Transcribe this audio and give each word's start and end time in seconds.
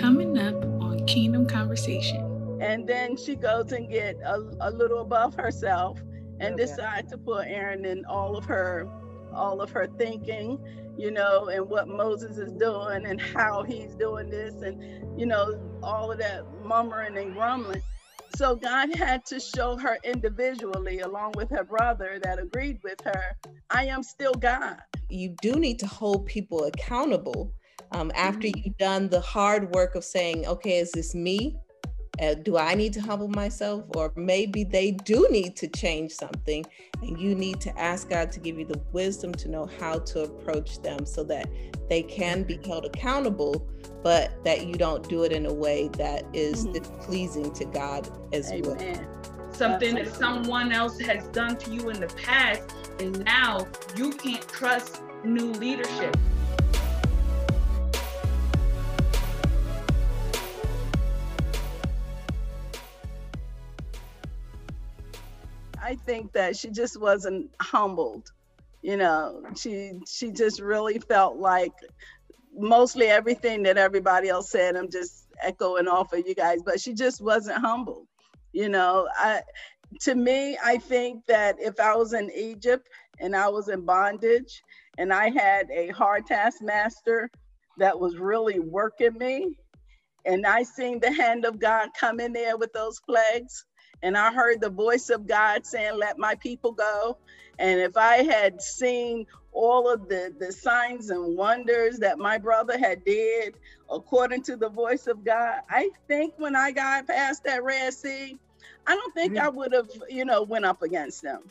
Coming 0.00 0.38
up 0.38 0.54
on 0.80 1.04
Kingdom 1.04 1.46
Conversation. 1.46 2.58
And 2.62 2.86
then 2.86 3.18
she 3.18 3.34
goes 3.36 3.70
and 3.72 3.86
get 3.86 4.16
a, 4.24 4.40
a 4.62 4.70
little 4.70 5.00
above 5.00 5.34
herself 5.34 6.00
and 6.40 6.54
okay. 6.54 6.64
decide 6.64 7.10
to 7.10 7.18
put 7.18 7.46
Aaron 7.46 7.84
in 7.84 8.06
all 8.06 8.34
of 8.34 8.46
her 8.46 8.88
all 9.34 9.60
of 9.60 9.70
her 9.72 9.86
thinking, 9.98 10.58
you 10.96 11.10
know, 11.10 11.48
and 11.48 11.68
what 11.68 11.86
Moses 11.86 12.38
is 12.38 12.50
doing 12.54 13.04
and 13.04 13.20
how 13.20 13.62
he's 13.62 13.94
doing 13.94 14.30
this 14.30 14.54
and 14.62 15.20
you 15.20 15.26
know, 15.26 15.60
all 15.82 16.10
of 16.10 16.18
that 16.18 16.44
murmuring 16.64 17.18
and 17.18 17.34
grumbling. 17.34 17.82
So 18.36 18.56
God 18.56 18.96
had 18.96 19.26
to 19.26 19.38
show 19.38 19.76
her 19.76 19.98
individually, 20.02 21.00
along 21.00 21.32
with 21.36 21.50
her 21.50 21.64
brother 21.64 22.18
that 22.22 22.38
agreed 22.38 22.78
with 22.82 23.02
her, 23.02 23.36
I 23.68 23.84
am 23.84 24.02
still 24.02 24.32
God. 24.32 24.78
You 25.10 25.36
do 25.42 25.56
need 25.56 25.78
to 25.80 25.86
hold 25.86 26.24
people 26.24 26.64
accountable 26.64 27.52
um, 27.92 28.12
after 28.14 28.46
mm-hmm. 28.48 28.60
you've 28.64 28.78
done 28.78 29.08
the 29.08 29.20
hard 29.20 29.74
work 29.74 29.94
of 29.94 30.04
saying, 30.04 30.46
okay, 30.46 30.78
is 30.78 30.92
this 30.92 31.14
me? 31.14 31.56
Uh, 32.20 32.34
do 32.34 32.58
I 32.58 32.74
need 32.74 32.92
to 32.92 33.00
humble 33.00 33.28
myself? 33.28 33.84
Or 33.96 34.12
maybe 34.14 34.62
they 34.62 34.90
do 34.90 35.26
need 35.30 35.56
to 35.56 35.68
change 35.68 36.12
something, 36.12 36.66
and 37.00 37.18
you 37.18 37.34
need 37.34 37.60
to 37.62 37.78
ask 37.80 38.10
God 38.10 38.30
to 38.32 38.40
give 38.40 38.58
you 38.58 38.66
the 38.66 38.80
wisdom 38.92 39.32
to 39.34 39.48
know 39.48 39.66
how 39.78 40.00
to 40.00 40.24
approach 40.24 40.82
them 40.82 41.06
so 41.06 41.24
that 41.24 41.48
they 41.88 42.02
can 42.02 42.42
be 42.42 42.58
held 42.66 42.84
accountable, 42.84 43.66
but 44.02 44.44
that 44.44 44.66
you 44.66 44.74
don't 44.74 45.08
do 45.08 45.22
it 45.22 45.32
in 45.32 45.46
a 45.46 45.52
way 45.52 45.88
that 45.96 46.24
is 46.34 46.64
mm-hmm. 46.64 46.72
displeasing 46.72 47.52
to 47.54 47.64
God 47.64 48.08
as 48.34 48.52
Amen. 48.52 48.76
well. 48.76 49.52
Something 49.52 49.94
that 49.96 50.14
someone 50.14 50.72
else 50.72 51.00
has 51.00 51.26
done 51.28 51.56
to 51.56 51.70
you 51.70 51.88
in 51.88 52.00
the 52.00 52.06
past, 52.08 52.62
and 52.98 53.24
now 53.24 53.66
you 53.96 54.10
can't 54.12 54.46
trust 54.46 55.02
new 55.24 55.52
leadership. 55.52 56.16
I 65.90 65.96
think 65.96 66.32
that 66.34 66.56
she 66.56 66.70
just 66.70 67.00
wasn't 67.00 67.50
humbled. 67.60 68.30
You 68.80 68.96
know, 68.96 69.42
she 69.56 69.94
she 70.06 70.30
just 70.30 70.60
really 70.60 71.00
felt 71.00 71.36
like 71.38 71.72
mostly 72.56 73.06
everything 73.08 73.64
that 73.64 73.76
everybody 73.76 74.28
else 74.28 74.52
said. 74.52 74.76
I'm 74.76 74.88
just 74.88 75.26
echoing 75.42 75.88
off 75.88 76.12
of 76.12 76.24
you 76.28 76.36
guys, 76.36 76.60
but 76.64 76.80
she 76.80 76.94
just 76.94 77.20
wasn't 77.20 77.58
humble. 77.58 78.06
You 78.52 78.68
know, 78.68 79.08
I 79.16 79.42
to 80.02 80.14
me, 80.14 80.56
I 80.64 80.78
think 80.78 81.26
that 81.26 81.56
if 81.58 81.80
I 81.80 81.96
was 81.96 82.12
in 82.12 82.30
Egypt 82.36 82.88
and 83.18 83.34
I 83.34 83.48
was 83.48 83.68
in 83.68 83.84
bondage 83.84 84.62
and 84.96 85.12
I 85.12 85.30
had 85.30 85.68
a 85.72 85.88
hard 85.88 86.24
taskmaster 86.24 87.28
that 87.78 87.98
was 87.98 88.16
really 88.16 88.60
working 88.60 89.18
me, 89.18 89.56
and 90.24 90.46
I 90.46 90.62
seen 90.62 91.00
the 91.00 91.12
hand 91.12 91.44
of 91.44 91.58
God 91.58 91.88
come 91.98 92.20
in 92.20 92.32
there 92.32 92.56
with 92.56 92.72
those 92.74 93.00
plagues, 93.00 93.64
and 94.02 94.16
I 94.16 94.32
heard 94.32 94.60
the 94.60 94.70
voice 94.70 95.10
of 95.10 95.26
God 95.26 95.66
saying, 95.66 95.98
Let 95.98 96.18
my 96.18 96.34
people 96.36 96.72
go. 96.72 97.18
And 97.58 97.78
if 97.80 97.96
I 97.96 98.22
had 98.22 98.62
seen 98.62 99.26
all 99.52 99.92
of 99.92 100.08
the, 100.08 100.34
the 100.38 100.50
signs 100.50 101.10
and 101.10 101.36
wonders 101.36 101.98
that 101.98 102.18
my 102.18 102.38
brother 102.38 102.78
had 102.78 103.04
did 103.04 103.56
according 103.90 104.42
to 104.44 104.56
the 104.56 104.68
voice 104.68 105.06
of 105.06 105.24
God, 105.24 105.60
I 105.68 105.90
think 106.08 106.34
when 106.38 106.56
I 106.56 106.70
got 106.70 107.06
past 107.06 107.44
that 107.44 107.62
Red 107.62 107.92
Sea, 107.92 108.38
I 108.86 108.94
don't 108.94 109.14
think 109.14 109.34
mm-hmm. 109.34 109.44
I 109.44 109.48
would 109.48 109.72
have, 109.74 109.90
you 110.08 110.24
know, 110.24 110.42
went 110.42 110.64
up 110.64 110.82
against 110.82 111.22
them. 111.22 111.42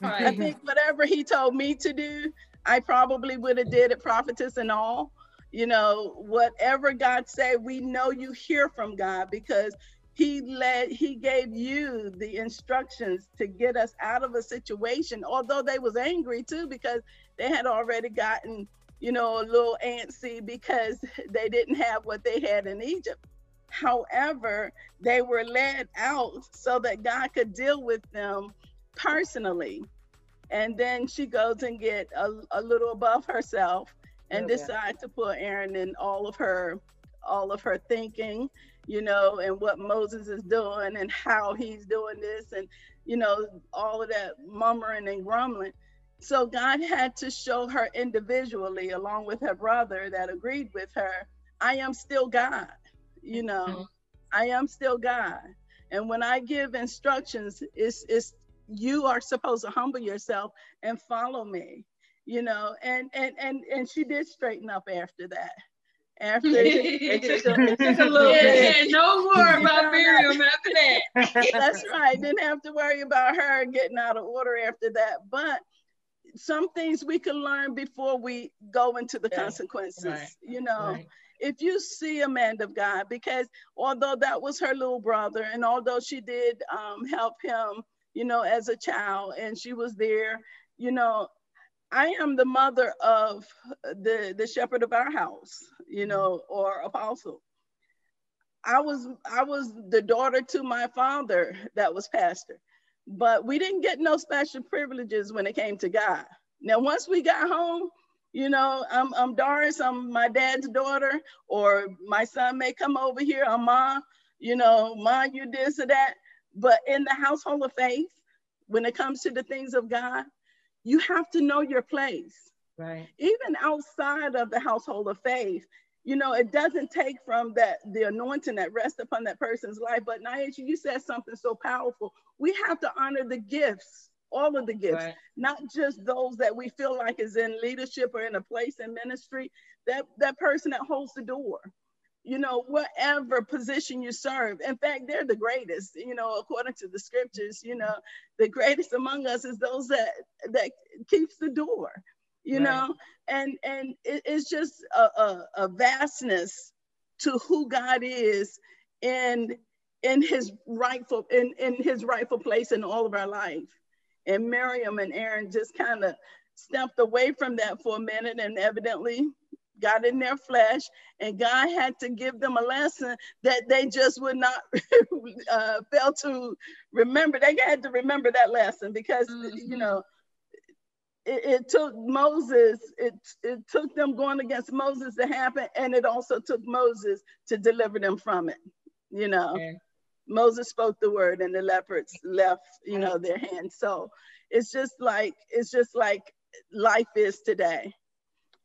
Right. 0.00 0.26
I 0.26 0.36
think 0.36 0.58
whatever 0.62 1.04
he 1.04 1.24
told 1.24 1.54
me 1.54 1.74
to 1.74 1.92
do, 1.92 2.32
I 2.64 2.80
probably 2.80 3.36
would 3.36 3.58
have 3.58 3.70
did 3.70 3.90
it, 3.90 4.00
prophetess 4.00 4.56
and 4.56 4.70
all. 4.70 5.10
You 5.52 5.66
know, 5.66 6.14
whatever 6.16 6.92
God 6.92 7.28
said, 7.28 7.56
we 7.60 7.80
know 7.80 8.12
you 8.12 8.32
hear 8.32 8.68
from 8.68 8.94
God 8.94 9.28
because 9.32 9.74
he 10.14 10.40
led 10.40 10.90
he 10.90 11.14
gave 11.14 11.54
you 11.54 12.10
the 12.10 12.36
instructions 12.36 13.28
to 13.38 13.46
get 13.46 13.76
us 13.76 13.94
out 14.00 14.22
of 14.22 14.34
a 14.34 14.42
situation 14.42 15.24
although 15.24 15.62
they 15.62 15.78
was 15.78 15.96
angry 15.96 16.42
too 16.42 16.66
because 16.66 17.00
they 17.36 17.48
had 17.48 17.66
already 17.66 18.08
gotten 18.08 18.66
you 19.00 19.12
know 19.12 19.40
a 19.40 19.44
little 19.44 19.76
antsy 19.84 20.44
because 20.44 20.98
they 21.30 21.48
didn't 21.48 21.76
have 21.76 22.04
what 22.04 22.22
they 22.22 22.40
had 22.40 22.66
in 22.66 22.82
egypt. 22.82 23.24
However 23.70 24.72
they 25.00 25.22
were 25.22 25.44
led 25.44 25.88
out 25.96 26.44
so 26.52 26.78
that 26.80 27.02
god 27.02 27.32
could 27.32 27.54
deal 27.54 27.82
with 27.82 28.02
them 28.12 28.52
personally. 28.96 29.82
And 30.50 30.76
then 30.76 31.06
she 31.06 31.26
goes 31.26 31.62
and 31.62 31.78
get 31.78 32.08
a, 32.16 32.28
a 32.50 32.60
little 32.60 32.90
above 32.90 33.24
herself 33.26 33.94
and 34.32 34.44
okay. 34.46 34.56
decide 34.56 34.98
to 34.98 35.08
put 35.08 35.38
aaron 35.38 35.76
in 35.76 35.94
all 35.98 36.26
of 36.26 36.34
her 36.36 36.80
all 37.22 37.52
of 37.52 37.62
her 37.62 37.78
thinking 37.88 38.50
you 38.86 39.02
know, 39.02 39.38
and 39.38 39.60
what 39.60 39.78
Moses 39.78 40.28
is 40.28 40.42
doing 40.42 40.96
and 40.96 41.10
how 41.10 41.54
he's 41.54 41.86
doing 41.86 42.20
this 42.20 42.52
and, 42.52 42.68
you 43.04 43.16
know, 43.16 43.46
all 43.72 44.02
of 44.02 44.08
that 44.08 44.34
murmuring 44.46 45.08
and 45.08 45.24
grumbling. 45.24 45.72
So 46.20 46.46
God 46.46 46.82
had 46.82 47.16
to 47.16 47.30
show 47.30 47.68
her 47.68 47.88
individually, 47.94 48.90
along 48.90 49.26
with 49.26 49.40
her 49.40 49.54
brother 49.54 50.10
that 50.10 50.30
agreed 50.30 50.70
with 50.74 50.90
her, 50.94 51.26
I 51.60 51.76
am 51.76 51.94
still 51.94 52.26
God, 52.26 52.68
you 53.22 53.42
know, 53.42 53.66
mm-hmm. 53.66 53.82
I 54.32 54.46
am 54.46 54.66
still 54.66 54.98
God. 54.98 55.40
And 55.90 56.08
when 56.08 56.22
I 56.22 56.40
give 56.40 56.74
instructions, 56.74 57.62
it's, 57.74 58.04
it's 58.08 58.34
you 58.68 59.06
are 59.06 59.20
supposed 59.20 59.64
to 59.64 59.70
humble 59.70 60.00
yourself 60.00 60.52
and 60.82 61.00
follow 61.02 61.44
me, 61.44 61.84
you 62.24 62.42
know, 62.42 62.74
and 62.82 63.10
and 63.12 63.34
and 63.38 63.64
and 63.64 63.88
she 63.88 64.04
did 64.04 64.28
straighten 64.28 64.70
up 64.70 64.88
after 64.92 65.26
that 65.28 65.52
after 66.20 66.48
it 66.52 67.22
took 67.22 67.58
a, 67.58 68.02
a 68.02 68.04
little 68.04 68.30
yeah, 68.30 68.42
bit. 68.42 68.90
no 68.90 69.24
more 69.24 69.58
about 69.58 69.90
Miriam 69.90 70.40
after 70.40 70.70
that. 70.74 71.50
That's 71.52 71.84
right. 71.90 72.20
Didn't 72.20 72.40
have 72.40 72.60
to 72.62 72.72
worry 72.72 73.00
about 73.00 73.36
her 73.36 73.64
getting 73.64 73.98
out 73.98 74.16
of 74.16 74.24
order 74.24 74.58
after 74.58 74.90
that. 74.94 75.18
But 75.30 75.60
some 76.36 76.68
things 76.70 77.04
we 77.04 77.18
can 77.18 77.42
learn 77.42 77.74
before 77.74 78.18
we 78.18 78.52
go 78.70 78.96
into 78.96 79.18
the 79.18 79.28
yeah. 79.32 79.42
consequences. 79.42 80.04
Right. 80.04 80.28
You 80.42 80.60
know, 80.60 80.92
right. 80.92 81.06
if 81.40 81.62
you 81.62 81.80
see 81.80 82.20
a 82.20 82.28
man 82.28 82.60
of 82.60 82.74
God, 82.74 83.06
because 83.08 83.48
although 83.76 84.16
that 84.20 84.40
was 84.40 84.60
her 84.60 84.74
little 84.74 85.00
brother, 85.00 85.46
and 85.52 85.64
although 85.64 86.00
she 86.00 86.20
did 86.20 86.62
um, 86.70 87.06
help 87.06 87.34
him, 87.42 87.82
you 88.12 88.24
know, 88.24 88.42
as 88.42 88.68
a 88.68 88.76
child, 88.76 89.34
and 89.38 89.56
she 89.56 89.72
was 89.72 89.94
there, 89.94 90.40
you 90.76 90.92
know, 90.92 91.28
I 91.92 92.08
am 92.20 92.36
the 92.36 92.44
mother 92.44 92.92
of 93.00 93.46
the 93.82 94.34
the 94.36 94.46
shepherd 94.46 94.82
of 94.82 94.92
our 94.92 95.10
house, 95.10 95.58
you 95.88 96.02
mm-hmm. 96.02 96.10
know, 96.10 96.42
or 96.48 96.82
apostle. 96.82 97.42
I 98.64 98.80
was 98.80 99.08
I 99.24 99.42
was 99.42 99.72
the 99.88 100.02
daughter 100.02 100.40
to 100.50 100.62
my 100.62 100.86
father 100.94 101.56
that 101.74 101.94
was 101.94 102.08
pastor, 102.08 102.60
but 103.06 103.44
we 103.44 103.58
didn't 103.58 103.80
get 103.80 103.98
no 103.98 104.16
special 104.16 104.62
privileges 104.62 105.32
when 105.32 105.46
it 105.46 105.56
came 105.56 105.78
to 105.78 105.88
God. 105.88 106.24
Now, 106.60 106.78
once 106.78 107.08
we 107.08 107.22
got 107.22 107.48
home, 107.48 107.88
you 108.32 108.50
know, 108.50 108.84
I'm, 108.90 109.12
I'm 109.14 109.34
Doris, 109.34 109.80
I'm 109.80 110.12
my 110.12 110.28
dad's 110.28 110.68
daughter, 110.68 111.12
or 111.48 111.88
my 112.06 112.24
son 112.24 112.58
may 112.58 112.72
come 112.72 112.96
over 112.96 113.22
here, 113.22 113.44
I'm 113.48 113.64
mom, 113.64 114.02
you 114.38 114.56
know, 114.56 114.94
mom, 114.94 115.30
you 115.32 115.50
this 115.50 115.80
or 115.80 115.86
that. 115.86 116.14
But 116.54 116.80
in 116.86 117.04
the 117.04 117.14
household 117.14 117.62
of 117.62 117.72
faith, 117.72 118.10
when 118.66 118.84
it 118.84 118.94
comes 118.94 119.22
to 119.22 119.30
the 119.30 119.42
things 119.42 119.74
of 119.74 119.88
God, 119.88 120.24
you 120.84 120.98
have 121.00 121.30
to 121.30 121.40
know 121.40 121.60
your 121.60 121.82
place. 121.82 122.50
Right. 122.78 123.06
Even 123.18 123.56
outside 123.60 124.34
of 124.34 124.50
the 124.50 124.60
household 124.60 125.08
of 125.08 125.18
faith, 125.22 125.66
you 126.04 126.16
know, 126.16 126.32
it 126.32 126.50
doesn't 126.50 126.90
take 126.90 127.16
from 127.26 127.52
that 127.54 127.78
the 127.92 128.04
anointing 128.04 128.54
that 128.54 128.72
rests 128.72 128.98
upon 129.00 129.24
that 129.24 129.38
person's 129.38 129.78
life. 129.78 130.00
But 130.06 130.22
Nyasha, 130.22 130.58
you 130.58 130.76
said 130.76 131.02
something 131.02 131.36
so 131.36 131.54
powerful. 131.54 132.12
We 132.38 132.56
have 132.66 132.80
to 132.80 132.90
honor 132.98 133.24
the 133.28 133.36
gifts, 133.36 134.08
all 134.32 134.56
of 134.56 134.66
the 134.66 134.74
gifts, 134.74 135.04
right. 135.04 135.14
not 135.36 135.58
just 135.74 136.04
those 136.06 136.36
that 136.36 136.56
we 136.56 136.70
feel 136.70 136.96
like 136.96 137.20
is 137.20 137.36
in 137.36 137.58
leadership 137.62 138.12
or 138.14 138.22
in 138.22 138.36
a 138.36 138.40
place 138.40 138.76
in 138.82 138.94
ministry. 138.94 139.52
That 139.86 140.06
that 140.18 140.38
person 140.38 140.70
that 140.70 140.80
holds 140.80 141.12
the 141.14 141.22
door 141.22 141.60
you 142.22 142.38
know, 142.38 142.64
whatever 142.66 143.42
position 143.42 144.02
you 144.02 144.12
serve. 144.12 144.60
In 144.66 144.76
fact, 144.76 145.04
they're 145.06 145.24
the 145.24 145.36
greatest, 145.36 145.96
you 145.96 146.14
know, 146.14 146.38
according 146.38 146.74
to 146.74 146.88
the 146.88 146.98
scriptures, 146.98 147.62
you 147.64 147.76
know, 147.76 147.94
the 148.38 148.48
greatest 148.48 148.92
among 148.92 149.26
us 149.26 149.44
is 149.44 149.58
those 149.58 149.88
that 149.88 150.10
that 150.52 150.70
keeps 151.08 151.36
the 151.36 151.50
door, 151.50 151.90
you 152.44 152.58
right. 152.58 152.64
know, 152.64 152.94
and 153.28 153.56
and 153.62 153.94
it, 154.04 154.22
it's 154.24 154.50
just 154.50 154.84
a, 154.94 155.00
a, 155.00 155.46
a 155.56 155.68
vastness 155.68 156.72
to 157.20 157.38
who 157.48 157.68
God 157.68 158.02
is 158.02 158.58
in 159.00 159.56
in 160.02 160.22
his 160.22 160.52
rightful 160.66 161.26
in, 161.30 161.52
in 161.58 161.82
his 161.82 162.04
rightful 162.04 162.38
place 162.38 162.72
in 162.72 162.84
all 162.84 163.06
of 163.06 163.14
our 163.14 163.28
life. 163.28 163.68
And 164.26 164.50
Miriam 164.50 164.98
and 164.98 165.14
Aaron 165.14 165.50
just 165.50 165.76
kind 165.76 166.04
of 166.04 166.14
stepped 166.54 166.98
away 166.98 167.32
from 167.32 167.56
that 167.56 167.82
for 167.82 167.96
a 167.96 168.00
minute 168.00 168.38
and 168.38 168.58
evidently 168.58 169.26
got 169.80 170.04
in 170.04 170.18
their 170.18 170.36
flesh, 170.36 170.82
and 171.20 171.38
God 171.38 171.68
had 171.68 171.98
to 172.00 172.08
give 172.08 172.40
them 172.40 172.56
a 172.56 172.62
lesson 172.62 173.16
that 173.42 173.68
they 173.68 173.86
just 173.86 174.20
would 174.20 174.36
not 174.36 174.60
uh, 175.50 175.80
fail 175.92 176.12
to 176.22 176.56
remember. 176.92 177.38
They 177.38 177.56
had 177.64 177.82
to 177.82 177.90
remember 177.90 178.30
that 178.32 178.50
lesson 178.50 178.92
because, 178.92 179.28
mm-hmm. 179.28 179.70
you 179.70 179.76
know, 179.76 180.02
it, 181.26 181.44
it, 181.44 181.68
took 181.68 181.94
Moses, 181.96 182.78
it, 182.96 183.14
it 183.42 183.60
took 183.70 183.94
them 183.94 184.16
going 184.16 184.40
against 184.40 184.72
Moses 184.72 185.14
to 185.16 185.26
happen, 185.26 185.66
and 185.76 185.94
it 185.94 186.04
also 186.04 186.40
took 186.40 186.60
Moses 186.64 187.22
to 187.48 187.58
deliver 187.58 187.98
them 187.98 188.16
from 188.16 188.48
it. 188.48 188.58
You 189.10 189.28
know, 189.28 189.54
okay. 189.54 189.76
Moses 190.28 190.70
spoke 190.70 190.96
the 191.00 191.10
word, 191.10 191.40
and 191.40 191.54
the 191.54 191.62
leopards 191.62 192.12
left, 192.24 192.66
you 192.84 192.98
know, 192.98 193.18
their 193.18 193.38
hands. 193.38 193.76
So 193.78 194.10
it's 194.50 194.70
just 194.70 194.94
like 195.00 195.34
it's 195.50 195.70
just 195.70 195.94
like 195.94 196.22
life 196.72 197.06
is 197.16 197.40
today. 197.40 197.92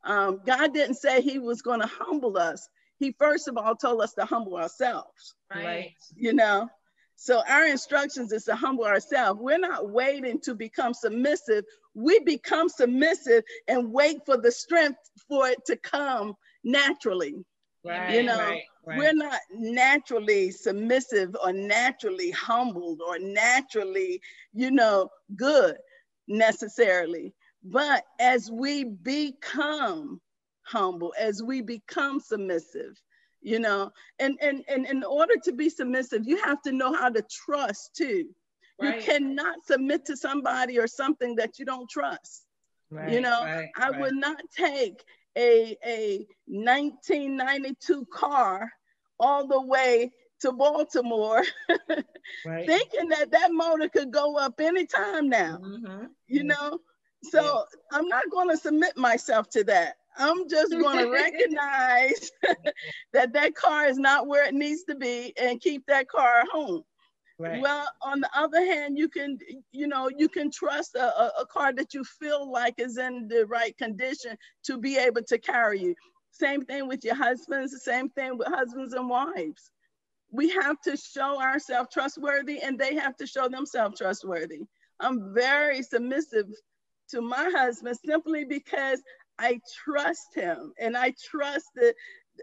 Um, 0.06 0.40
God 0.46 0.74
didn't 0.74 0.96
say 0.96 1.22
He 1.22 1.40
was 1.40 1.62
going 1.62 1.82
to 1.82 1.88
humble 1.88 2.38
us. 2.38 2.68
He 2.98 3.14
first 3.20 3.48
of 3.48 3.58
all 3.58 3.76
told 3.76 4.02
us 4.02 4.14
to 4.14 4.26
humble 4.26 4.56
ourselves. 4.56 5.36
Right. 5.54 5.94
You 6.16 6.34
know, 6.34 6.70
so 7.16 7.42
our 7.48 7.66
instructions 7.66 8.32
is 8.32 8.46
to 8.46 8.56
humble 8.56 8.86
ourselves. 8.86 9.40
We're 9.42 9.58
not 9.58 9.90
waiting 9.90 10.40
to 10.42 10.54
become 10.54 10.94
submissive. 10.94 11.64
We 11.94 12.20
become 12.20 12.70
submissive 12.70 13.44
and 13.68 13.92
wait 13.92 14.26
for 14.26 14.38
the 14.38 14.52
strength 14.52 15.00
for 15.28 15.48
it 15.48 15.66
to 15.66 15.78
come 15.78 16.36
naturally. 16.64 17.46
Right, 17.86 18.16
you 18.16 18.24
know, 18.24 18.38
right, 18.38 18.64
right. 18.86 18.98
we're 18.98 19.14
not 19.14 19.40
naturally 19.52 20.50
submissive 20.50 21.36
or 21.44 21.54
naturally 21.54 22.32
humbled 22.32 23.00
or 23.08 23.20
naturally, 23.20 24.20
you 24.54 24.72
know, 24.72 25.10
good 25.36 25.78
necessarily. 26.28 27.34
But 27.66 28.04
as 28.20 28.52
we 28.52 28.84
become 28.84 30.22
humble, 30.62 31.14
as 31.20 31.42
we 31.42 31.62
become 31.62 32.20
submissive, 32.20 33.02
you 33.46 33.60
know 33.60 33.92
and 34.20 34.38
and 34.42 34.64
and 34.68 34.88
in 34.88 35.04
order 35.04 35.36
to 35.44 35.54
be 35.54 35.70
submissive 35.70 36.26
you 36.26 36.36
have 36.44 36.62
to 36.64 36.72
know 36.72 36.92
how 36.94 37.10
to 37.10 37.24
trust 37.24 37.96
too. 37.96 38.26
Right. 38.78 38.98
you 38.98 39.04
cannot 39.04 39.64
submit 39.66 40.04
to 40.06 40.18
somebody 40.18 40.78
or 40.80 40.88
something 40.88 41.36
that 41.36 41.58
you 41.58 41.66
don't 41.66 41.90
trust. 41.90 42.46
Right, 42.92 43.12
you 43.12 43.22
know 43.22 43.44
right, 43.44 43.70
i 43.78 43.92
would 43.92 44.16
not 44.16 44.42
take 44.56 45.04
a 45.38 45.78
a 45.86 46.26
1992 46.48 48.06
car 48.12 48.72
all 49.20 49.48
the 49.48 49.62
way 49.62 50.12
to 50.42 50.52
baltimore 50.52 51.44
thinking 52.46 53.10
that 53.10 53.32
that 53.32 53.54
motor 53.54 53.90
could 53.90 54.12
go 54.12 54.38
up 54.38 54.60
anytime 54.60 55.30
now. 55.30 55.60
Mm-hmm. 55.64 56.06
you 56.28 56.44
know 56.44 56.80
so 57.32 57.44
yeah. 57.44 57.98
i'm 57.98 58.08
not 58.08 58.24
going 58.32 58.50
to 58.50 58.58
submit 58.58 58.96
myself 58.98 59.50
to 59.50 59.64
that 59.64 59.96
I'm 60.18 60.48
just 60.50 60.72
going 60.72 60.98
to 61.06 61.12
recognize 61.12 62.32
that 63.14 63.34
that 63.34 63.56
car 63.56 63.88
is 63.88 63.98
not 63.98 64.28
where 64.28 64.46
it 64.46 64.54
needs 64.54 64.84
to 64.86 64.96
be 64.96 65.34
and 65.38 65.62
keep 65.62 65.86
that 65.88 66.08
car 66.08 66.44
home. 66.52 66.84
Right. 67.38 67.62
Well, 67.62 67.86
on 68.02 68.22
the 68.22 68.30
other 68.34 68.66
hand, 68.66 68.98
you 68.98 69.10
can, 69.10 69.38
you 69.74 69.88
know, 69.88 70.10
you 70.16 70.30
can 70.30 70.50
trust 70.50 70.96
a, 70.96 71.04
a, 71.04 71.32
a, 71.42 71.46
car 71.46 71.74
that 71.74 71.94
you 71.94 72.06
feel 72.06 72.50
like 72.50 72.76
is 72.78 72.98
in 72.98 73.28
the 73.28 73.46
right 73.48 73.78
condition 73.78 74.38
to 74.64 74.78
be 74.78 74.98
able 74.98 75.22
to 75.24 75.38
carry 75.38 75.82
you. 75.82 75.96
Same 76.32 76.64
thing 76.64 76.88
with 76.88 77.04
your 77.04 77.16
husbands, 77.16 77.74
the 77.74 77.80
same 77.80 78.10
thing 78.10 78.38
with 78.38 78.48
husbands 78.48 78.94
and 78.94 79.10
wives. 79.10 79.70
We 80.32 80.50
have 80.52 80.80
to 80.82 80.96
show 80.96 81.42
ourselves 81.42 81.90
trustworthy 81.92 82.62
and 82.62 82.80
they 82.80 82.96
have 82.96 83.18
to 83.18 83.28
show 83.28 83.50
themselves 83.50 84.00
trustworthy. 84.00 84.62
I'm 85.02 85.34
very 85.34 85.84
submissive 85.84 86.48
to 87.10 87.22
my 87.22 87.52
husband 87.56 87.98
simply 88.04 88.46
because 88.46 89.02
I 89.38 89.60
trust 89.84 90.34
him 90.34 90.74
and 90.80 90.96
I 90.96 91.14
trust 91.24 91.66
the, 91.76 91.94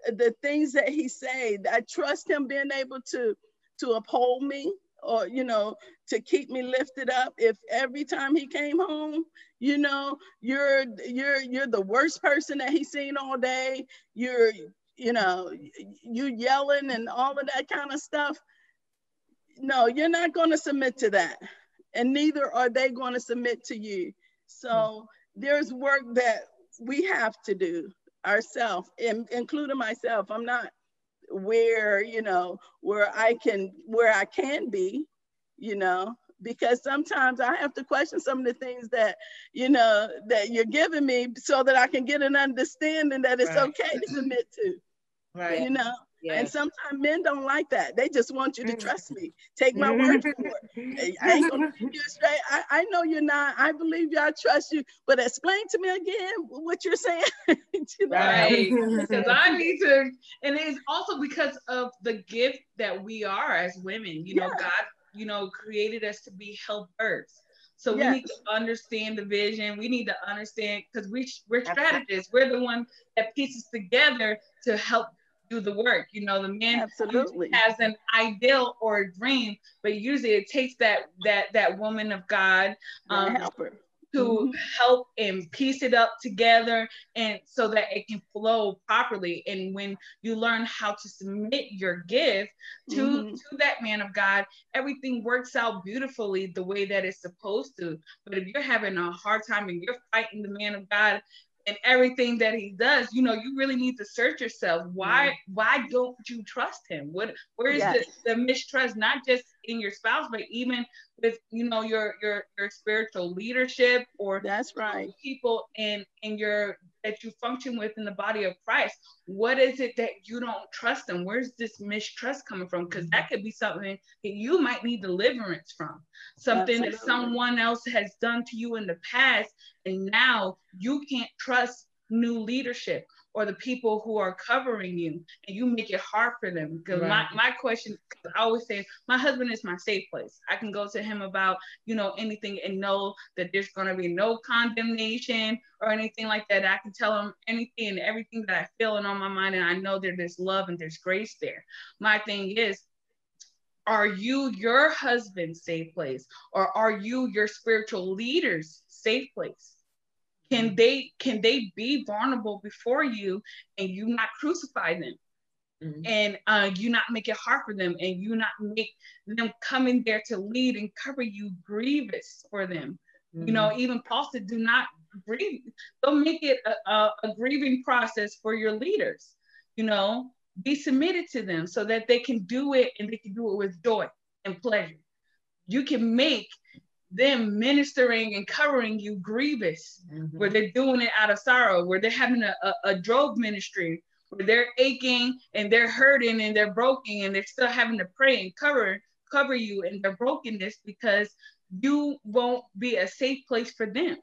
the 0.07 0.35
things 0.43 0.73
that 0.73 0.89
he 0.89 1.09
said. 1.09 1.67
I 1.71 1.81
trust 1.81 2.29
him 2.29 2.47
being 2.47 2.71
able 2.79 3.01
to, 3.13 3.35
to 3.81 3.91
uphold 3.93 4.43
me 4.43 4.73
or, 5.03 5.27
you 5.27 5.45
know, 5.45 5.77
to 6.09 6.21
keep 6.21 6.51
me 6.51 6.63
lifted 6.63 7.11
up. 7.11 7.35
If 7.39 7.57
every 7.71 8.05
time 8.05 8.37
he 8.37 8.47
came 8.47 8.79
home, 8.79 9.25
you 9.59 9.79
know, 9.79 10.19
you're, 10.41 10.85
you're, 11.07 11.41
you're 11.41 11.67
the 11.67 11.81
worst 11.81 12.23
person 12.23 12.59
that 12.59 12.71
he's 12.71 12.91
seen 12.91 13.17
all 13.17 13.39
day. 13.39 13.87
You're, 14.15 14.53
you 14.97 15.13
know, 15.13 15.51
you 16.03 16.27
yelling 16.27 16.91
and 16.91 17.09
all 17.09 17.39
of 17.39 17.49
that 17.55 17.69
kind 17.69 17.93
of 17.93 18.01
stuff. 18.01 18.39
No, 19.59 19.87
you're 19.87 20.09
not 20.09 20.35
going 20.35 20.51
to 20.51 20.59
submit 20.59 20.99
to 20.99 21.11
that. 21.11 21.37
And 21.95 22.13
neither 22.13 22.53
are 22.53 22.71
they 22.71 22.91
going 22.91 23.15
to 23.15 23.21
submit 23.21 23.65
to 23.67 23.77
you. 23.77 24.13
So 24.47 25.07
there's 25.35 25.73
work 25.73 26.03
that 26.15 26.45
we 26.81 27.05
have 27.05 27.35
to 27.45 27.55
do 27.55 27.91
ourselves, 28.27 28.91
including 28.99 29.79
myself. 29.79 30.31
I'm 30.31 30.45
not 30.45 30.71
where, 31.31 32.03
you 32.03 32.23
know, 32.23 32.59
where 32.81 33.11
I 33.15 33.35
can, 33.35 33.73
where 33.87 34.13
I 34.13 34.25
can 34.25 34.69
be, 34.71 35.07
you 35.57 35.77
know, 35.77 36.15
because 36.43 36.83
sometimes 36.83 37.41
I 37.41 37.57
have 37.57 37.73
to 37.75 37.85
question 37.85 38.21
some 38.21 38.41
of 38.41 38.45
the 38.45 38.55
things 38.55 38.89
that, 38.89 39.17
you 39.53 39.69
know, 39.69 40.09
that 40.29 40.51
you're 40.51 40.65
giving 40.65 41.07
me 41.07 41.29
so 41.37 41.63
that 41.63 41.77
I 41.77 41.87
can 41.87 42.05
get 42.05 42.23
an 42.23 42.37
understanding 42.37 43.23
that 43.23 43.41
it's 43.41 43.55
right. 43.55 43.69
okay 43.69 43.99
to 43.99 44.13
submit 44.13 44.51
to. 44.57 44.75
Right. 45.35 45.63
You 45.63 45.71
know, 45.71 45.93
Yes. 46.23 46.39
And 46.39 46.49
sometimes 46.49 47.03
men 47.03 47.23
don't 47.25 47.45
like 47.45 47.69
that. 47.71 47.97
They 47.97 48.09
just 48.09 48.33
want 48.33 48.57
you 48.57 48.65
to 48.65 48.75
mm. 48.75 48.79
trust 48.79 49.11
me. 49.11 49.33
Take 49.57 49.77
my 49.77 49.91
word 49.91 50.23
mm-hmm. 50.23 50.43
for 50.43 50.53
it. 50.77 51.17
I 51.21 51.33
ain't 51.33 51.51
gonna 51.51 51.73
keep 51.79 51.93
you 51.93 52.01
straight. 52.03 52.39
I, 52.49 52.63
I 52.71 52.85
know 52.91 53.03
you're 53.03 53.21
not. 53.21 53.57
I 53.59 53.73
believe 53.73 54.13
you. 54.13 54.21
I 54.21 54.31
trust 54.41 54.71
you. 54.71 54.85
But 55.09 55.19
explain 55.19 55.67
to 55.73 55.79
me 55.81 55.89
again 55.91 56.33
what 56.49 56.85
you're 56.85 56.95
saying. 56.95 57.25
you 57.49 57.57
know? 58.03 58.17
Right. 58.17 58.71
because 59.01 59.27
I 59.29 59.57
need 59.57 59.81
to, 59.81 60.11
and 60.45 60.57
it's 60.57 60.79
also 60.87 61.21
because 61.21 61.59
of 61.67 61.91
the 62.03 62.23
gift 62.29 62.61
that 62.79 63.03
we 63.03 63.25
are 63.25 63.57
as 63.57 63.77
women. 63.83 64.25
You 64.25 64.37
know, 64.37 64.47
yeah. 64.47 64.61
God, 64.61 64.87
you 65.15 65.27
know, 65.27 65.49
created 65.49 66.05
us 66.05 66.21
to 66.21 66.31
be 66.31 66.57
helpers. 66.65 67.33
So 67.77 67.97
yes. 67.97 68.13
we 68.13 68.17
need 68.19 68.27
to 68.27 68.55
understand 68.55 69.19
the 69.19 69.25
vision. 69.25 69.77
We 69.77 69.89
need 69.89 70.05
to 70.05 70.15
understand 70.25 70.85
because 70.93 71.11
we 71.11 71.29
we're 71.49 71.65
strategists. 71.65 72.33
We're 72.33 72.49
the 72.49 72.61
one 72.61 72.87
that 73.17 73.35
pieces 73.35 73.67
together 73.75 74.39
to 74.67 74.77
help 74.77 75.09
do 75.53 75.61
the 75.61 75.73
work. 75.73 76.09
You 76.13 76.25
know, 76.25 76.43
the 76.43 76.49
man 76.49 76.81
absolutely 76.81 77.51
has 77.53 77.79
an 77.79 77.95
ideal 78.19 78.77
or 78.81 79.01
a 79.01 79.13
dream, 79.13 79.57
but 79.83 79.95
usually 79.95 80.33
it 80.33 80.49
takes 80.49 80.75
that 80.81 81.11
that 81.25 81.53
that 81.53 81.79
woman 81.79 82.13
of 82.13 82.27
God 82.27 82.77
um, 83.11 83.37
to 84.15 84.25
mm-hmm. 84.25 84.51
help 84.79 85.09
and 85.19 85.51
piece 85.53 85.83
it 85.83 85.95
up 85.95 86.17
together 86.21 86.89
and 87.17 87.41
so 87.47 87.69
that 87.69 87.85
it 87.91 88.07
can 88.07 88.21
flow 88.33 88.79
properly 88.87 89.43
and 89.47 89.75
when 89.75 89.97
you 90.21 90.35
learn 90.35 90.67
how 90.67 90.93
to 90.93 91.09
submit 91.09 91.67
your 91.71 92.03
gift 92.09 92.51
to 92.91 92.97
mm-hmm. 92.97 93.35
to 93.35 93.57
that 93.59 93.83
man 93.83 94.01
of 94.01 94.13
god 94.13 94.45
everything 94.75 95.25
works 95.25 95.57
out 95.57 95.85
beautifully 95.85 96.47
the 96.55 96.63
way 96.63 96.85
that 96.85 97.05
it's 97.05 97.23
supposed 97.23 97.73
to 97.79 97.99
but 98.27 98.37
if 98.37 98.47
you're 98.49 98.63
having 98.63 98.99
a 98.99 99.11
hard 99.13 99.41
time 99.49 99.69
and 99.69 99.83
you're 99.83 99.97
fighting 100.13 100.43
the 100.43 100.49
man 100.49 100.75
of 100.75 100.89
god 100.91 101.23
and 101.67 101.77
everything 101.85 102.39
that 102.39 102.55
he 102.55 102.75
does 102.79 103.09
you 103.13 103.23
know 103.23 103.35
you 103.35 103.55
really 103.57 103.77
need 103.77 103.97
to 103.97 104.05
search 104.05 104.41
yourself 104.41 104.87
why 104.93 105.29
mm-hmm. 105.29 105.55
why 105.55 105.87
don't 105.91 106.17
you 106.29 106.43
trust 106.45 106.81
him 106.89 107.09
what 107.13 107.33
where 107.57 107.73
is 107.73 107.79
yes. 107.79 108.05
the, 108.25 108.35
the 108.35 108.37
mistrust 108.37 108.97
not 108.97 109.19
just 109.27 109.45
in 109.65 109.81
your 109.81 109.91
spouse 109.91 110.27
but 110.31 110.43
even 110.51 110.85
with 111.23 111.39
you 111.51 111.65
know 111.65 111.83
your 111.83 112.15
your 112.23 112.45
your 112.59 112.71
spiritual 112.71 113.33
leadership 113.33 114.07
or 114.19 114.41
that's 114.43 114.75
right 114.77 115.11
people 115.23 115.69
in 115.77 116.05
in 116.23 116.39
your 116.39 116.79
that 117.05 117.23
you 117.23 117.31
function 117.33 117.77
with 117.77 117.93
in 117.97 118.05
the 118.05 118.13
body 118.13 118.45
of 118.45 118.55
Christ. 118.65 118.97
What 119.27 119.59
is 119.59 119.81
it 119.81 119.97
that 119.97 120.11
you 120.25 120.41
don't 120.41 120.71
trust 120.73 121.07
them? 121.07 121.25
Where's 121.25 121.53
this 121.59 121.81
mistrust 121.81 122.47
coming 122.47 122.69
from? 122.69 122.85
Because 122.85 123.09
that 123.11 123.25
mm-hmm. 123.25 123.35
could 123.35 123.45
be 123.45 123.51
something 123.51 123.99
that 124.25 124.33
you 124.33 124.61
might 124.61 124.85
need 124.85 125.03
deliverance 125.03 125.75
from, 125.77 126.03
something 126.39 126.77
Absolutely. 126.77 126.91
that 126.91 127.01
someone 127.01 127.59
else 127.59 127.83
has 127.93 128.15
done 128.21 128.45
to 128.47 128.57
you 128.57 128.77
in 128.77 128.87
the 128.87 128.99
past, 129.11 129.51
and 129.85 130.07
now 130.07 130.59
you 130.77 131.03
can't 131.11 131.31
trust 131.39 131.87
new 132.11 132.41
leadership 132.41 133.07
or 133.35 133.45
the 133.47 133.55
people 133.55 134.01
who 134.05 134.19
are 134.19 134.35
covering 134.35 134.99
you 134.99 135.21
and 135.47 135.57
you 135.57 135.67
make 135.67 135.91
it 135.91 136.01
hard 136.01 136.35
for 136.41 136.51
them. 136.51 136.79
Because 136.79 137.01
right. 137.01 137.09
my, 137.09 137.27
my 137.35 137.51
question 137.51 137.97
i 138.37 138.41
always 138.41 138.67
say 138.67 138.85
my 139.09 139.19
husband 139.19 139.53
is 139.53 139.65
my 139.65 139.77
safe 139.77 140.05
place. 140.11 140.41
I 140.49 140.57
can 140.57 140.71
go 140.71 140.87
to 140.89 141.03
him 141.03 141.23
about 141.23 141.57
you 141.87 141.95
know 141.95 142.15
anything 142.19 142.59
and 142.65 142.79
know 142.79 143.15
that 143.37 143.51
there's 143.53 143.71
going 143.71 143.89
to 143.89 143.95
be 143.95 144.09
no 144.09 144.39
condemnation 144.39 145.59
or 145.81 145.91
anything 145.91 146.27
like 146.27 146.47
that. 146.49 146.65
I 146.65 146.79
can 146.79 146.93
tell 146.93 147.19
him 147.21 147.35
anything 147.49 147.89
and 147.89 147.99
everything 147.99 148.45
that 148.47 148.57
i 148.57 148.69
feel 148.79 148.97
and 148.97 149.07
on 149.07 149.19
my 149.19 149.29
mind 149.29 149.55
and 149.55 149.65
i 149.65 149.75
know 149.75 149.99
that 149.99 150.15
there's 150.17 150.39
love 150.39 150.69
and 150.69 150.79
there's 150.79 150.99
grace 150.99 151.37
there. 151.41 151.65
My 152.01 152.19
thing 152.19 152.53
is 152.53 152.81
are 153.87 154.07
you 154.07 154.51
your 154.51 154.91
husband's 154.91 155.65
safe 155.65 155.93
place 155.95 156.27
or 156.53 156.77
are 156.77 156.93
you 156.93 157.27
your 157.27 157.49
spiritual 157.49 158.15
leader's 158.15 158.83
safe 158.87 159.29
place 159.35 159.73
can 160.53 160.75
they 160.77 161.11
can 161.19 161.41
they 161.41 161.73
be 161.75 162.05
vulnerable 162.05 162.61
before 162.63 163.05
you 163.05 163.43
and 163.79 163.89
you 163.89 164.07
not 164.07 164.29
crucify 164.39 164.95
them 164.95 165.15
mm-hmm. 165.83 166.01
and 166.05 166.39
uh, 166.47 166.71
you 166.75 166.91
not 166.91 167.05
make 167.11 167.29
it 167.29 167.37
hard 167.37 167.63
for 167.65 167.75
them 167.75 167.95
and 168.01 168.21
you 168.23 168.37
not 168.37 168.51
make 168.61 168.91
them 169.27 169.53
come 169.61 169.87
in 169.87 170.03
there 170.05 170.23
to 170.27 170.37
lead 170.37 170.77
and 170.77 170.91
cover 170.95 171.23
you 171.23 171.51
grievous 171.65 172.45
for 172.51 172.67
them 172.67 172.99
mm-hmm. 173.35 173.47
you 173.47 173.53
know 173.53 173.69
mm-hmm. 173.71 173.81
even 173.81 174.03
paul 174.03 174.29
said 174.31 174.47
do 174.47 174.59
not 174.59 174.87
grieve 175.27 175.61
don't 176.03 176.23
make 176.23 176.43
it 176.43 176.59
a, 176.67 176.91
a, 176.91 177.13
a 177.25 177.35
grieving 177.35 177.83
process 177.83 178.37
for 178.37 178.55
your 178.55 178.73
leaders 178.73 179.35
you 179.77 179.85
know 179.85 180.31
be 180.63 180.75
submitted 180.75 181.27
to 181.31 181.43
them 181.43 181.67
so 181.67 181.85
that 181.85 182.07
they 182.09 182.19
can 182.19 182.41
do 182.41 182.75
it 182.75 182.91
and 182.99 183.11
they 183.11 183.17
can 183.17 183.33
do 183.33 183.51
it 183.53 183.57
with 183.57 183.83
joy 183.83 184.07
and 184.45 184.61
pleasure 184.61 184.97
you 185.67 185.83
can 185.85 186.15
make 186.15 186.49
them 187.13 187.59
ministering 187.59 188.35
and 188.35 188.47
covering 188.47 188.99
you 188.99 189.17
grievous, 189.17 190.03
Mhm. 190.11 190.33
where 190.35 190.51
they're 190.51 190.71
doing 190.73 191.01
it 191.03 191.11
out 191.19 191.31
of 191.31 191.39
sorrow, 191.39 191.85
where 191.85 192.01
they're 192.01 192.11
having 192.11 192.43
a, 192.43 192.55
a, 192.63 192.75
a 192.85 192.95
drove 192.99 193.37
ministry, 193.37 194.03
where 194.31 194.47
they're 194.47 194.69
aching 194.79 195.39
and 195.55 195.71
they're 195.71 195.91
hurting 195.91 196.41
and 196.41 196.57
they're 196.57 196.73
broken 196.73 197.23
and 197.23 197.35
they're 197.35 197.45
still 197.45 197.67
having 197.67 197.99
to 197.99 198.07
pray 198.07 198.41
and 198.41 198.57
cover 198.57 199.01
cover 199.31 199.55
you 199.55 199.83
in 199.83 200.03
their 200.03 200.15
brokenness 200.17 200.77
because 200.85 201.31
you 201.81 202.19
won't 202.23 202.65
be 202.79 202.97
a 202.97 203.09
safe 203.09 203.39
place 203.49 203.73
for 203.73 203.87
them, 203.87 204.19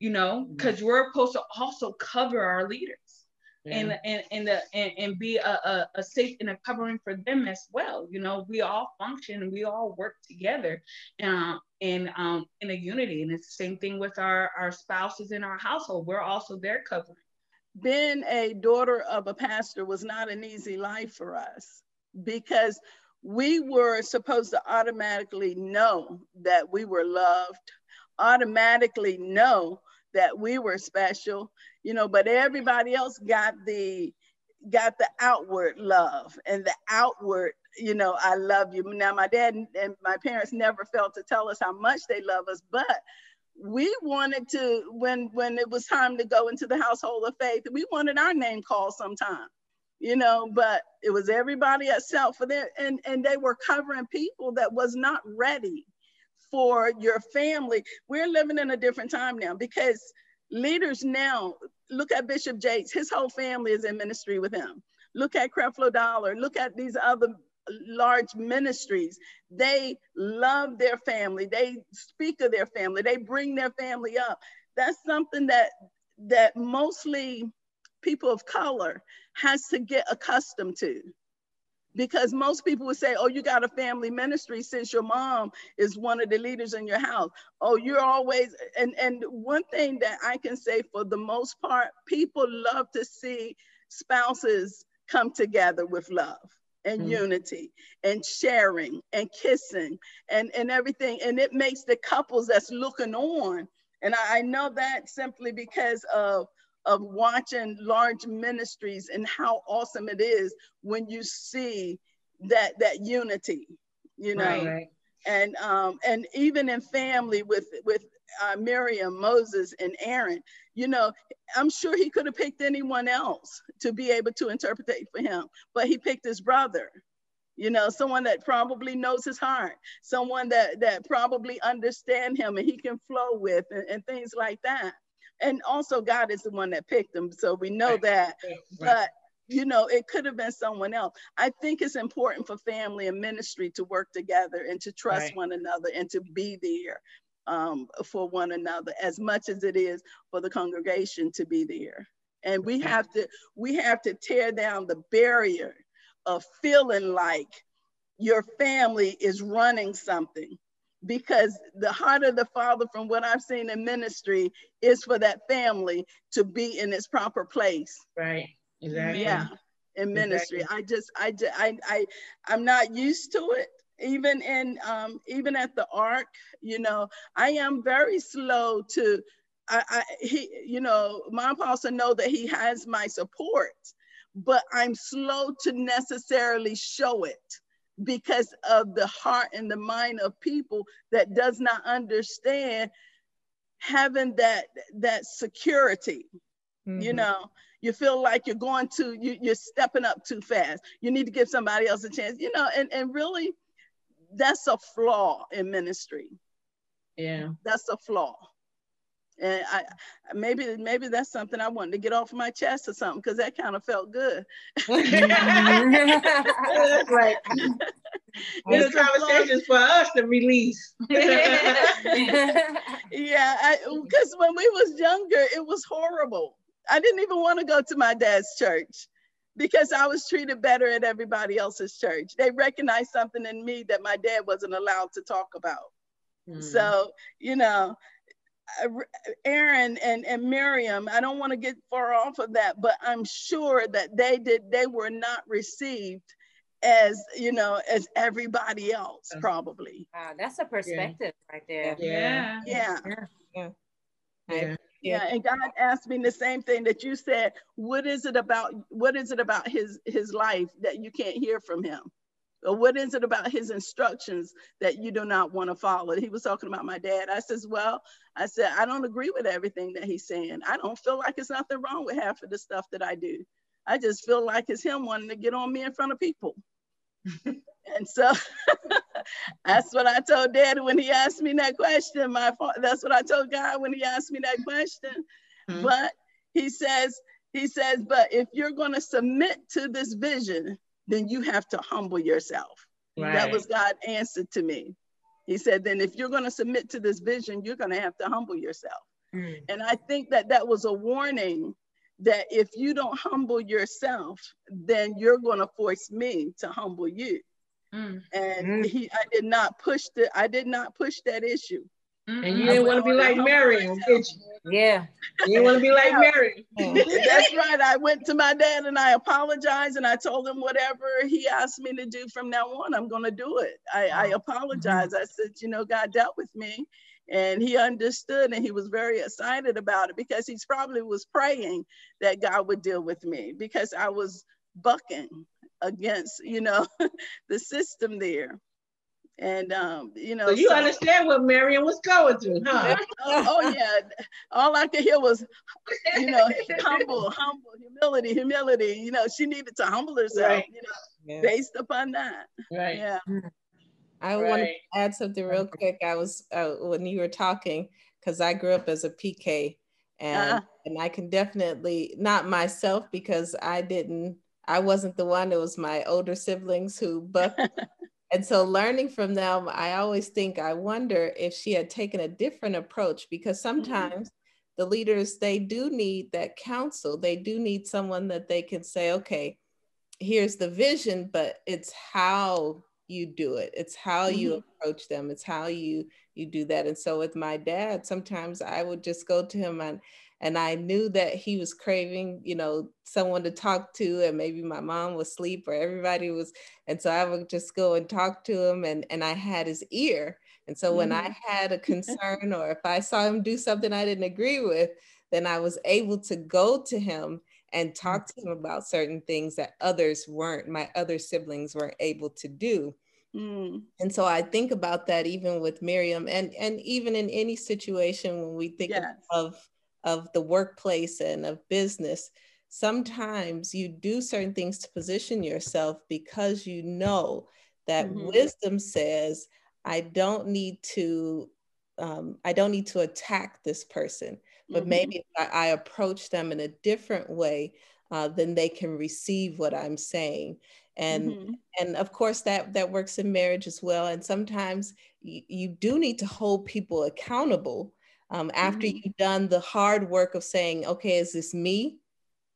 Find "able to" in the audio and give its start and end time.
124.10-124.48, 405.84-406.36, 412.00-412.48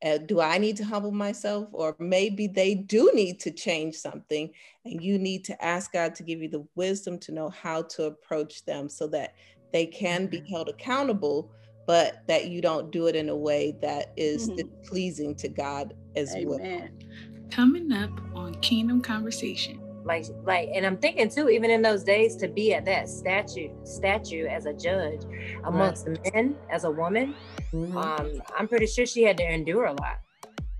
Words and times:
Uh, 0.04 0.18
do 0.18 0.40
I 0.40 0.58
need 0.58 0.76
to 0.76 0.84
humble 0.84 1.12
myself? 1.12 1.68
Or 1.72 1.96
maybe 1.98 2.46
they 2.46 2.74
do 2.74 3.10
need 3.14 3.40
to 3.40 3.50
change 3.50 3.94
something, 3.94 4.50
and 4.84 5.02
you 5.02 5.18
need 5.18 5.44
to 5.46 5.64
ask 5.64 5.92
God 5.92 6.14
to 6.16 6.22
give 6.22 6.42
you 6.42 6.48
the 6.48 6.66
wisdom 6.74 7.18
to 7.20 7.32
know 7.32 7.48
how 7.48 7.82
to 7.82 8.04
approach 8.04 8.64
them 8.64 8.88
so 8.88 9.06
that 9.08 9.34
they 9.72 9.86
can 9.86 10.26
be 10.26 10.38
mm-hmm. 10.38 10.52
held 10.52 10.68
accountable 10.68 11.50
but 11.86 12.26
that 12.26 12.48
you 12.48 12.60
don't 12.60 12.90
do 12.90 13.06
it 13.06 13.16
in 13.16 13.28
a 13.28 13.36
way 13.36 13.76
that 13.82 14.12
is 14.16 14.48
mm-hmm. 14.48 14.68
pleasing 14.84 15.34
to 15.36 15.48
God 15.48 15.94
as 16.16 16.34
Amen. 16.34 16.48
well. 16.48 16.88
Coming 17.50 17.92
up 17.92 18.10
on 18.34 18.54
Kingdom 18.56 19.00
Conversation. 19.00 19.83
Like, 20.04 20.26
like, 20.44 20.68
and 20.74 20.84
I'm 20.84 20.98
thinking 20.98 21.30
too, 21.30 21.48
even 21.48 21.70
in 21.70 21.82
those 21.82 22.04
days, 22.04 22.36
to 22.36 22.48
be 22.48 22.74
at 22.74 22.84
that 22.84 23.08
statue, 23.08 23.70
statue 23.84 24.46
as 24.46 24.66
a 24.66 24.72
judge 24.74 25.22
amongst 25.64 26.06
right. 26.06 26.34
men, 26.34 26.56
as 26.70 26.84
a 26.84 26.90
woman, 26.90 27.34
mm-hmm. 27.72 27.96
um, 27.96 28.42
I'm 28.56 28.68
pretty 28.68 28.86
sure 28.86 29.06
she 29.06 29.22
had 29.22 29.38
to 29.38 29.50
endure 29.50 29.86
a 29.86 29.92
lot. 29.92 30.20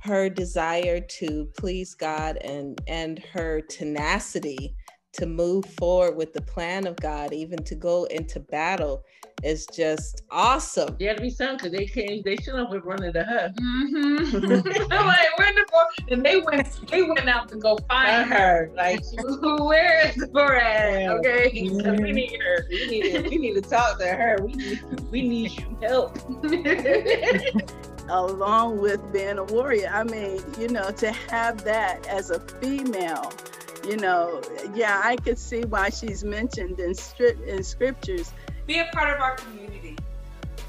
Her 0.01 0.29
desire 0.29 1.01
to 1.01 1.49
please 1.57 1.95
God 1.95 2.37
and 2.45 2.79
and 2.87 3.21
her 3.33 3.63
tenacity 3.63 4.77
to 5.15 5.27
move 5.27 5.65
forward 5.65 6.17
with 6.17 6.33
the 6.33 6.43
plan 6.43 6.87
of 6.87 6.97
God, 6.97 7.33
even 7.33 7.63
to 7.65 7.75
go 7.75 8.05
into 8.05 8.41
battle, 8.41 9.05
is 9.43 9.67
just 9.67 10.23
awesome. 10.31 10.97
Yeah, 10.99 11.09
had 11.09 11.19
to 11.19 11.23
be 11.23 11.31
something 11.31 11.59
because 11.59 11.73
they 11.73 11.87
came, 11.87 12.23
they 12.25 12.37
should 12.37 12.55
have 12.55 12.71
been 12.71 12.81
running 12.81 13.13
to 13.13 13.23
her. 13.23 13.53
Mm-hmm. 13.61 14.93
I'm 14.93 15.07
like, 15.07 15.39
where 15.39 15.53
the 15.53 15.67
boy? 15.71 16.13
And 16.15 16.25
they 16.25 16.41
went, 16.41 16.91
they 16.91 17.03
went 17.03 17.29
out 17.29 17.49
to 17.51 17.57
go 17.57 17.79
find 17.89 18.33
her. 18.33 18.71
Like, 18.75 19.01
where 19.43 20.09
is 20.09 20.17
the 20.17 20.61
at? 20.63 21.11
Okay, 21.19 21.51
mm-hmm. 21.69 22.03
we 22.03 22.13
need 22.13 22.41
her. 22.41 22.67
We 22.69 22.87
need, 22.87 23.31
we 23.31 23.37
need 23.39 23.55
to 23.55 23.63
talk 23.63 23.99
to 23.99 24.07
her. 24.07 24.39
We 24.43 24.53
need, 24.55 25.01
we 25.11 25.23
need 25.23 25.53
you 25.53 25.79
help. 25.83 26.19
Along 28.09 28.81
with 28.81 29.01
being 29.13 29.39
a 29.39 29.45
warrior, 29.45 29.91
I 29.93 30.05
mean, 30.05 30.43
you 30.59 30.69
know, 30.69 30.91
to 30.91 31.13
have 31.13 31.65
that 31.65 32.07
as 32.07 32.31
a 32.31 32.41
female 32.41 33.33
you 33.87 33.97
know, 33.97 34.41
yeah, 34.75 35.01
I 35.05 35.17
could 35.17 35.39
see 35.39 35.63
why 35.63 35.91
she's 35.91 36.25
mentioned 36.25 36.81
in, 36.81 36.93
stri- 36.93 37.41
in 37.47 37.63
scriptures. 37.63 38.33
Be 38.67 38.79
a 38.79 38.89
part 38.93 39.15
of 39.15 39.21
our 39.21 39.37
community. 39.37 39.97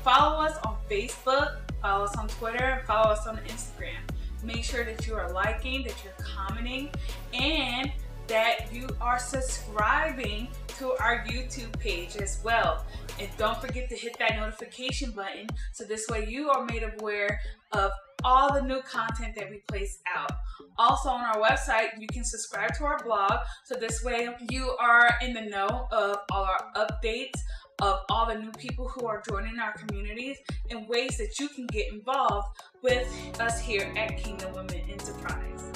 Follow 0.03 0.41
us 0.43 0.57
on 0.65 0.77
Facebook, 0.89 1.57
follow 1.81 2.05
us 2.05 2.15
on 2.17 2.27
Twitter, 2.27 2.83
follow 2.85 3.11
us 3.11 3.25
on 3.25 3.37
Instagram. 3.47 3.99
Make 4.43 4.63
sure 4.63 4.83
that 4.83 5.07
you 5.07 5.15
are 5.15 5.31
liking, 5.31 5.83
that 5.83 5.95
you're 6.03 6.13
commenting, 6.19 6.91
and 7.33 7.91
that 8.27 8.71
you 8.71 8.87
are 9.01 9.17
subscribing 9.17 10.47
to 10.77 10.91
our 11.01 11.23
YouTube 11.25 11.77
page 11.79 12.17
as 12.17 12.39
well. 12.43 12.85
And 13.19 13.29
don't 13.37 13.59
forget 13.59 13.89
to 13.89 13.95
hit 13.95 14.17
that 14.19 14.35
notification 14.35 15.11
button 15.11 15.47
so 15.71 15.83
this 15.85 16.07
way 16.09 16.27
you 16.27 16.49
are 16.49 16.65
made 16.65 16.83
aware 16.97 17.39
of 17.75 17.91
all 18.23 18.53
the 18.53 18.61
new 18.61 18.81
content 18.81 19.35
that 19.35 19.49
we 19.49 19.61
place 19.67 19.99
out. 20.15 20.31
Also 20.77 21.09
on 21.09 21.23
our 21.23 21.37
website, 21.37 21.89
you 21.99 22.07
can 22.07 22.23
subscribe 22.23 22.73
to 22.75 22.83
our 22.83 23.03
blog 23.03 23.39
so 23.65 23.75
this 23.75 24.03
way 24.03 24.29
you 24.49 24.75
are 24.79 25.09
in 25.21 25.33
the 25.33 25.41
know 25.41 25.87
of 25.91 26.17
all 26.31 26.45
our 26.45 26.71
updates 26.75 27.39
of 27.81 27.99
all 28.09 28.25
the 28.25 28.35
new 28.35 28.51
people 28.51 28.87
who 28.87 29.05
are 29.05 29.21
joining 29.29 29.59
our 29.59 29.73
communities 29.73 30.37
and 30.69 30.87
ways 30.87 31.17
that 31.17 31.37
you 31.39 31.49
can 31.49 31.67
get 31.67 31.91
involved 31.91 32.47
with 32.81 33.07
us 33.39 33.59
here 33.59 33.91
at 33.97 34.17
Kingdom 34.17 34.53
Women 34.53 34.81
Enterprise. 34.89 35.74